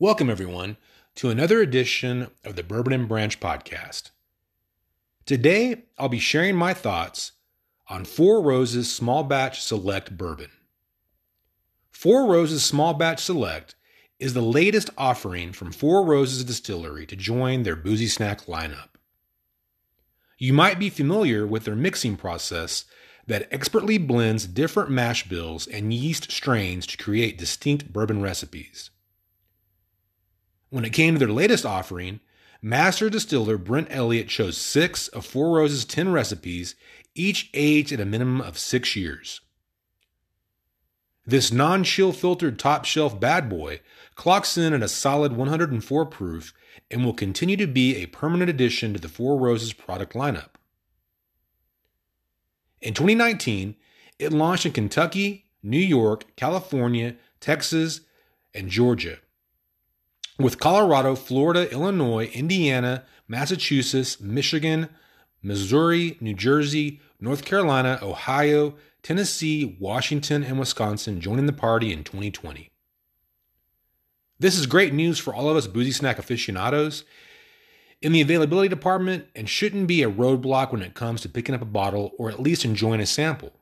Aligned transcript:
Welcome, 0.00 0.30
everyone, 0.30 0.76
to 1.16 1.28
another 1.28 1.60
edition 1.60 2.28
of 2.44 2.54
the 2.54 2.62
Bourbon 2.62 2.92
and 2.92 3.08
Branch 3.08 3.40
podcast. 3.40 4.10
Today, 5.26 5.86
I'll 5.98 6.08
be 6.08 6.20
sharing 6.20 6.54
my 6.54 6.72
thoughts 6.72 7.32
on 7.88 8.04
Four 8.04 8.40
Roses 8.40 8.94
Small 8.94 9.24
Batch 9.24 9.60
Select 9.60 10.16
Bourbon. 10.16 10.52
Four 11.90 12.26
Roses 12.26 12.64
Small 12.64 12.94
Batch 12.94 13.24
Select 13.24 13.74
is 14.20 14.34
the 14.34 14.40
latest 14.40 14.88
offering 14.96 15.52
from 15.52 15.72
Four 15.72 16.04
Roses 16.04 16.44
Distillery 16.44 17.04
to 17.04 17.16
join 17.16 17.64
their 17.64 17.74
boozy 17.74 18.06
snack 18.06 18.42
lineup. 18.42 18.90
You 20.38 20.52
might 20.52 20.78
be 20.78 20.90
familiar 20.90 21.44
with 21.44 21.64
their 21.64 21.74
mixing 21.74 22.16
process 22.16 22.84
that 23.26 23.48
expertly 23.52 23.98
blends 23.98 24.46
different 24.46 24.90
mash 24.90 25.28
bills 25.28 25.66
and 25.66 25.92
yeast 25.92 26.30
strains 26.30 26.86
to 26.86 26.96
create 26.96 27.36
distinct 27.36 27.92
bourbon 27.92 28.22
recipes. 28.22 28.90
When 30.70 30.84
it 30.84 30.92
came 30.92 31.14
to 31.14 31.18
their 31.18 31.28
latest 31.28 31.64
offering, 31.64 32.20
Master 32.60 33.08
Distiller 33.08 33.56
Brent 33.56 33.88
Elliott 33.90 34.28
chose 34.28 34.58
six 34.58 35.08
of 35.08 35.24
Four 35.24 35.56
Roses 35.56 35.84
10 35.84 36.12
recipes, 36.12 36.74
each 37.14 37.50
aged 37.54 37.92
at 37.92 38.00
a 38.00 38.04
minimum 38.04 38.40
of 38.40 38.58
six 38.58 38.94
years. 38.94 39.40
This 41.24 41.52
non 41.52 41.84
chill 41.84 42.12
filtered 42.12 42.58
top 42.58 42.84
shelf 42.84 43.18
bad 43.18 43.48
boy 43.48 43.80
clocks 44.14 44.58
in 44.58 44.72
at 44.72 44.82
a 44.82 44.88
solid 44.88 45.34
104 45.34 46.06
proof 46.06 46.52
and 46.90 47.04
will 47.04 47.14
continue 47.14 47.56
to 47.56 47.66
be 47.66 47.96
a 47.96 48.06
permanent 48.06 48.50
addition 48.50 48.92
to 48.92 49.00
the 49.00 49.08
Four 49.08 49.38
Roses 49.38 49.72
product 49.72 50.14
lineup. 50.14 50.50
In 52.80 52.94
2019, 52.94 53.76
it 54.18 54.32
launched 54.32 54.66
in 54.66 54.72
Kentucky, 54.72 55.44
New 55.62 55.78
York, 55.78 56.34
California, 56.36 57.16
Texas, 57.40 58.00
and 58.54 58.68
Georgia 58.68 59.18
with 60.38 60.60
Colorado, 60.60 61.16
Florida, 61.16 61.70
Illinois, 61.72 62.26
Indiana, 62.32 63.04
Massachusetts, 63.26 64.20
Michigan, 64.20 64.88
Missouri, 65.42 66.16
New 66.20 66.34
Jersey, 66.34 67.00
North 67.20 67.44
Carolina, 67.44 67.98
Ohio, 68.02 68.74
Tennessee, 69.02 69.76
Washington, 69.80 70.44
and 70.44 70.58
Wisconsin 70.58 71.20
joining 71.20 71.46
the 71.46 71.52
party 71.52 71.92
in 71.92 72.04
2020. 72.04 72.68
This 74.38 74.56
is 74.56 74.66
great 74.66 74.94
news 74.94 75.18
for 75.18 75.34
all 75.34 75.48
of 75.48 75.56
us 75.56 75.66
boozy 75.66 75.90
snack 75.90 76.18
aficionados 76.18 77.04
in 78.00 78.12
the 78.12 78.20
availability 78.20 78.68
department 78.68 79.26
and 79.34 79.48
shouldn't 79.48 79.88
be 79.88 80.04
a 80.04 80.10
roadblock 80.10 80.70
when 80.70 80.82
it 80.82 80.94
comes 80.94 81.20
to 81.22 81.28
picking 81.28 81.56
up 81.56 81.62
a 81.62 81.66
bottle 81.66 82.12
or 82.18 82.30
at 82.30 82.40
least 82.40 82.64
enjoying 82.64 83.00
a 83.00 83.06
sample. 83.06 83.52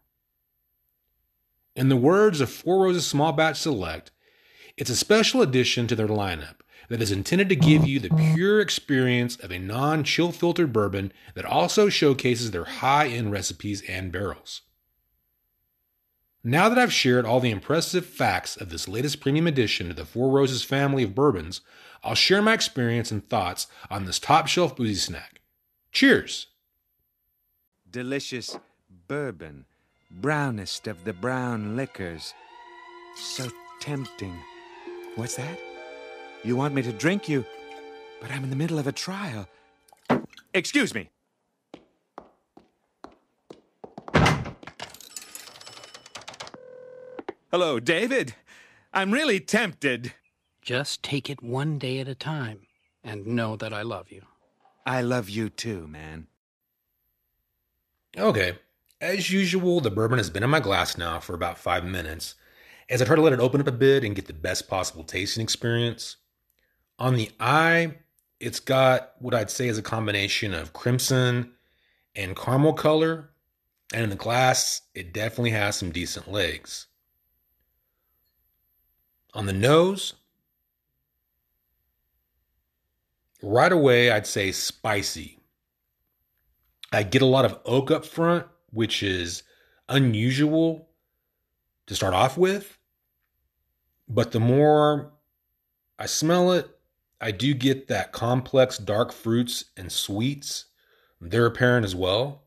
In 1.75 1.89
the 1.89 1.97
words 1.97 2.43
of 2.43 2.51
Four 2.51 2.85
Roses 2.85 3.07
Small 3.07 3.33
Batch 3.33 3.59
Select, 3.59 4.11
it's 4.77 4.91
a 4.91 4.97
special 4.97 5.41
addition 5.41 5.87
to 5.87 5.97
their 5.97 6.09
lineup 6.09 6.56
that 6.89 7.03
is 7.03 7.11
intended 7.11 7.49
to 7.49 7.57
give 7.57 7.87
you 7.87 7.99
the 7.99 8.33
pure 8.35 8.61
experience 8.61 9.37
of 9.37 9.51
a 9.51 9.59
non 9.59 10.05
chill 10.05 10.33
filtered 10.33 10.73
bourbon 10.73 11.13
that 11.35 11.45
also 11.45 11.89
showcases 11.89 12.51
their 12.51 12.65
high 12.65 13.09
end 13.09 13.33
recipes 13.33 13.83
and 13.89 14.13
barrels. 14.13 14.63
Now 16.45 16.69
that 16.69 16.79
I've 16.79 16.93
shared 16.93 17.27
all 17.27 17.41
the 17.41 17.51
impressive 17.51 18.07
facts 18.07 18.57
of 18.57 18.71
this 18.71 18.87
latest 18.87 19.21
premium 19.21 19.47
addition 19.47 19.89
to 19.89 19.95
the 19.95 20.05
Four 20.05 20.31
Roses 20.31 20.63
family 20.63 21.03
of 21.03 21.15
bourbons, 21.15 21.61
I'll 22.05 22.15
share 22.15 22.41
my 22.41 22.53
experience 22.53 23.11
and 23.11 23.29
thoughts 23.29 23.67
on 23.91 24.05
this 24.05 24.21
top 24.21 24.47
shelf 24.47 24.77
boozy 24.77 24.95
snack. 24.95 25.41
Cheers! 25.91 26.47
delicious 27.97 28.59
bourbon, 29.09 29.65
brownest 30.11 30.87
of 30.87 31.05
the 31.05 31.15
brown 31.15 31.77
liquors. 31.77 32.35
So 33.17 33.49
tempting. 33.81 34.39
What's 35.15 35.37
that? 35.37 35.59
You 36.47 36.55
want 36.55 36.75
me 36.75 36.83
to 36.83 36.93
drink 36.93 37.29
you, 37.29 37.45
but 38.21 38.31
I'm 38.31 38.45
in 38.45 38.51
the 38.51 38.57
middle 38.57 38.79
of 38.79 38.87
a 38.87 38.93
trial. 38.93 39.49
Excuse 40.55 40.95
me. 40.95 41.11
Hello, 47.51 47.81
David. 47.81 48.37
I'm 48.95 49.11
really 49.11 49.41
tempted. 49.41 50.13
Just 50.63 51.03
take 51.03 51.29
it 51.29 51.43
one 51.43 51.81
day 51.81 51.99
at 51.99 52.07
a 52.07 52.15
time 52.15 52.61
and 53.03 53.27
know 53.27 53.57
that 53.57 53.73
I 53.73 53.83
love 53.83 54.13
you. 54.13 54.23
I 54.87 55.03
love 55.03 55.29
you 55.29 55.49
too, 55.49 55.89
man. 55.89 56.29
Okay. 58.17 58.57
As 59.01 59.33
usual, 59.33 59.81
the 59.81 59.91
bourbon 59.91 60.19
has 60.19 60.31
been 60.31 60.45
in 60.45 60.51
my 60.51 60.61
glass 60.61 60.97
now 60.97 61.19
for 61.19 61.35
about 61.35 61.59
five 61.59 61.85
minutes 61.85 62.37
as 62.89 63.03
I 63.03 63.05
try 63.05 63.17
to 63.17 63.23
let 63.23 63.33
it 63.33 63.41
open 63.41 63.61
up 63.61 63.67
a 63.67 63.73
bit 63.73 64.05
and 64.05 64.15
get 64.15 64.29
the 64.29 64.33
best 64.33 64.69
possible 64.69 65.03
tasting 65.03 65.43
experience. 65.43 66.19
On 66.99 67.15
the 67.15 67.31
eye, 67.39 67.97
it's 68.41 68.61
got 68.61 69.13
what 69.19 69.35
I'd 69.35 69.51
say 69.51 69.69
is 69.69 69.79
a 69.79 69.83
combination 69.83 70.55
of 70.55 70.73
crimson 70.73 71.53
and 72.15 72.37
caramel 72.37 72.73
color. 72.73 73.31
And 73.93 74.03
in 74.03 74.11
the 74.11 74.17
glass, 74.17 74.83
it 74.95 75.13
definitely 75.13 75.51
has 75.51 75.77
some 75.77 75.93
decent 75.93 76.31
legs. 76.31 76.87
On 79.35 79.47
the 79.47 79.53
nose, 79.53 80.15
right 83.43 83.71
away, 83.71 84.11
I'd 84.11 84.27
say 84.27 84.51
spicy. 84.51 85.39
I 86.93 87.03
get 87.03 87.23
a 87.23 87.27
lot 87.27 87.45
of 87.45 87.61
oak 87.65 87.91
up 87.91 88.05
front, 88.05 88.47
which 88.71 89.03
is 89.03 89.43
unusual 89.89 90.89
to 91.87 91.95
start 91.95 92.15
off 92.15 92.37
with. 92.37 92.79
But 94.09 94.33
the 94.33 94.41
more 94.41 95.13
I 95.99 96.07
smell 96.07 96.53
it, 96.53 96.76
I 97.21 97.31
do 97.31 97.55
get 97.55 97.89
that 97.89 98.13
complex 98.13 98.79
dark 98.79 99.13
fruits 99.13 99.67
and 99.77 99.91
sweets. 99.91 100.67
They're 101.21 101.47
apparent 101.47 101.85
as 101.85 101.95
well. 101.95 102.43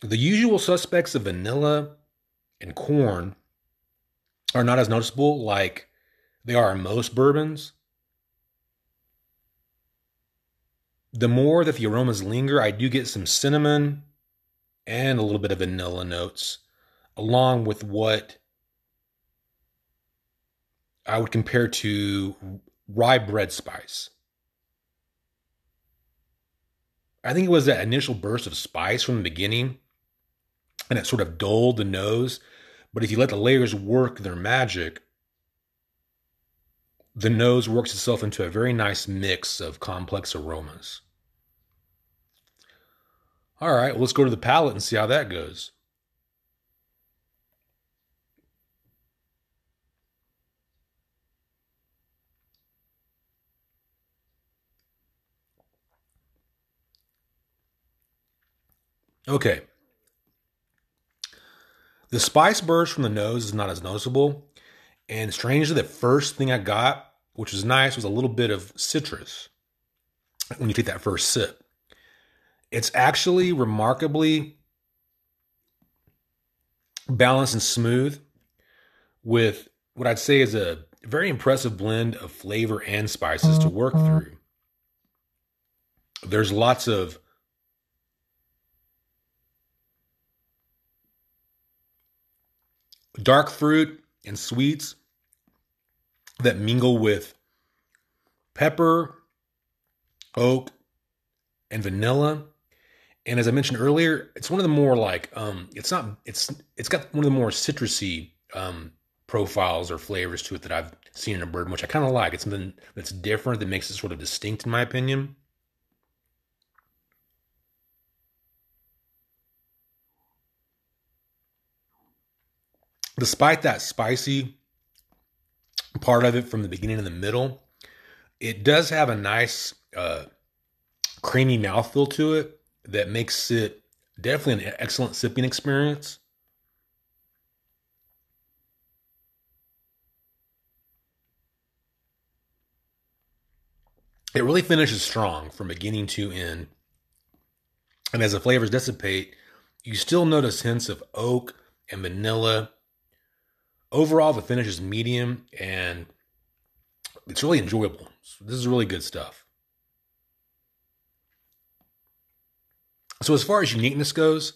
The 0.00 0.16
usual 0.16 0.58
suspects 0.58 1.14
of 1.14 1.22
vanilla 1.22 1.96
and 2.60 2.74
corn 2.74 3.36
are 4.54 4.64
not 4.64 4.78
as 4.78 4.88
noticeable 4.88 5.44
like 5.44 5.88
they 6.44 6.54
are 6.54 6.72
in 6.72 6.82
most 6.82 7.14
bourbons. 7.14 7.72
The 11.12 11.28
more 11.28 11.64
that 11.64 11.76
the 11.76 11.86
aromas 11.86 12.22
linger, 12.22 12.60
I 12.60 12.72
do 12.72 12.88
get 12.88 13.06
some 13.06 13.24
cinnamon 13.24 14.02
and 14.86 15.18
a 15.18 15.22
little 15.22 15.38
bit 15.38 15.52
of 15.52 15.58
vanilla 15.58 16.04
notes, 16.04 16.58
along 17.16 17.64
with 17.64 17.84
what 17.84 18.38
I 21.06 21.18
would 21.18 21.30
compare 21.30 21.68
to 21.68 22.60
rye 22.88 23.18
bread 23.18 23.52
spice. 23.52 24.10
I 27.22 27.32
think 27.32 27.46
it 27.46 27.50
was 27.50 27.66
that 27.66 27.82
initial 27.82 28.14
burst 28.14 28.46
of 28.46 28.56
spice 28.56 29.02
from 29.02 29.16
the 29.16 29.22
beginning, 29.22 29.78
and 30.90 30.98
it 30.98 31.06
sort 31.06 31.22
of 31.22 31.38
dulled 31.38 31.78
the 31.78 31.84
nose. 31.84 32.40
But 32.92 33.02
if 33.02 33.10
you 33.10 33.18
let 33.18 33.30
the 33.30 33.36
layers 33.36 33.74
work 33.74 34.18
their 34.18 34.36
magic, 34.36 35.02
the 37.14 37.30
nose 37.30 37.68
works 37.68 37.92
itself 37.92 38.22
into 38.22 38.44
a 38.44 38.50
very 38.50 38.72
nice 38.72 39.08
mix 39.08 39.60
of 39.60 39.80
complex 39.80 40.34
aromas. 40.34 41.00
All 43.60 43.74
right, 43.74 43.92
well, 43.92 44.00
let's 44.00 44.12
go 44.12 44.24
to 44.24 44.30
the 44.30 44.36
palate 44.36 44.72
and 44.72 44.82
see 44.82 44.96
how 44.96 45.06
that 45.06 45.30
goes. 45.30 45.70
Okay. 59.28 59.62
The 62.10 62.20
spice 62.20 62.60
burst 62.60 62.92
from 62.92 63.02
the 63.02 63.08
nose 63.08 63.44
is 63.44 63.54
not 63.54 63.70
as 63.70 63.82
noticeable. 63.82 64.46
And 65.08 65.32
strangely, 65.34 65.74
the 65.74 65.84
first 65.84 66.36
thing 66.36 66.52
I 66.52 66.58
got, 66.58 67.12
which 67.34 67.52
was 67.52 67.64
nice, 67.64 67.96
was 67.96 68.04
a 68.04 68.08
little 68.08 68.30
bit 68.30 68.50
of 68.50 68.72
citrus 68.76 69.48
when 70.58 70.68
you 70.68 70.74
take 70.74 70.86
that 70.86 71.00
first 71.00 71.30
sip. 71.30 71.64
It's 72.70 72.90
actually 72.94 73.52
remarkably 73.52 74.58
balanced 77.08 77.54
and 77.54 77.62
smooth 77.62 78.20
with 79.22 79.68
what 79.94 80.06
I'd 80.06 80.18
say 80.18 80.40
is 80.40 80.54
a 80.54 80.84
very 81.04 81.28
impressive 81.28 81.76
blend 81.76 82.16
of 82.16 82.30
flavor 82.30 82.82
and 82.82 83.08
spices 83.08 83.58
to 83.58 83.68
work 83.68 83.94
mm-hmm. 83.94 84.18
through. 84.18 84.36
There's 86.26 86.50
lots 86.52 86.88
of 86.88 87.18
dark 93.22 93.50
fruit 93.50 94.02
and 94.26 94.38
sweets 94.38 94.96
that 96.42 96.58
mingle 96.58 96.98
with 96.98 97.34
pepper, 98.54 99.22
oak, 100.36 100.70
and 101.70 101.82
vanilla. 101.82 102.44
And 103.26 103.40
as 103.40 103.48
I 103.48 103.52
mentioned 103.52 103.80
earlier, 103.80 104.30
it's 104.36 104.50
one 104.50 104.60
of 104.60 104.64
the 104.64 104.68
more 104.68 104.96
like 104.96 105.30
um 105.36 105.68
it's 105.74 105.90
not 105.90 106.18
it's 106.24 106.52
it's 106.76 106.88
got 106.88 107.12
one 107.14 107.24
of 107.24 107.32
the 107.32 107.38
more 107.38 107.50
citrusy 107.50 108.30
um 108.54 108.92
profiles 109.26 109.90
or 109.90 109.98
flavors 109.98 110.42
to 110.42 110.54
it 110.54 110.62
that 110.62 110.72
I've 110.72 110.92
seen 111.12 111.36
in 111.36 111.42
a 111.42 111.46
bourbon, 111.46 111.72
which 111.72 111.82
I 111.84 111.86
kind 111.86 112.04
of 112.04 112.12
like. 112.12 112.34
It's 112.34 112.44
something 112.44 112.74
that's 112.94 113.10
different 113.10 113.60
that 113.60 113.66
makes 113.66 113.90
it 113.90 113.94
sort 113.94 114.12
of 114.12 114.18
distinct 114.18 114.64
in 114.66 114.70
my 114.70 114.82
opinion. 114.82 115.36
Despite 123.18 123.62
that 123.62 123.82
spicy 123.82 124.56
part 126.00 126.24
of 126.24 126.34
it 126.34 126.48
from 126.48 126.62
the 126.62 126.68
beginning 126.68 126.98
and 126.98 127.06
the 127.06 127.10
middle, 127.10 127.62
it 128.40 128.64
does 128.64 128.90
have 128.90 129.08
a 129.08 129.16
nice 129.16 129.74
uh, 129.96 130.24
creamy 131.22 131.58
mouthfeel 131.58 132.10
to 132.10 132.34
it 132.34 132.60
that 132.84 133.08
makes 133.08 133.50
it 133.50 133.82
definitely 134.20 134.64
an 134.64 134.74
excellent 134.78 135.16
sipping 135.16 135.44
experience. 135.44 136.18
It 144.34 144.42
really 144.42 144.62
finishes 144.62 145.02
strong 145.02 145.50
from 145.50 145.68
beginning 145.68 146.08
to 146.08 146.32
end. 146.32 146.66
And 148.12 148.22
as 148.22 148.32
the 148.32 148.40
flavors 148.40 148.70
dissipate, 148.70 149.34
you 149.84 149.94
still 149.94 150.24
notice 150.24 150.62
hints 150.62 150.88
of 150.88 151.04
oak 151.14 151.54
and 151.90 152.02
vanilla 152.02 152.70
overall, 153.94 154.32
the 154.32 154.42
finish 154.42 154.66
is 154.66 154.80
medium 154.80 155.46
and 155.58 156.06
it's 157.26 157.42
really 157.42 157.58
enjoyable. 157.58 158.08
This 158.40 158.56
is 158.56 158.68
really 158.68 158.84
good 158.84 159.02
stuff. 159.02 159.46
So, 163.22 163.32
as 163.32 163.42
far 163.42 163.62
as 163.62 163.72
uniqueness 163.72 164.12
goes, 164.12 164.54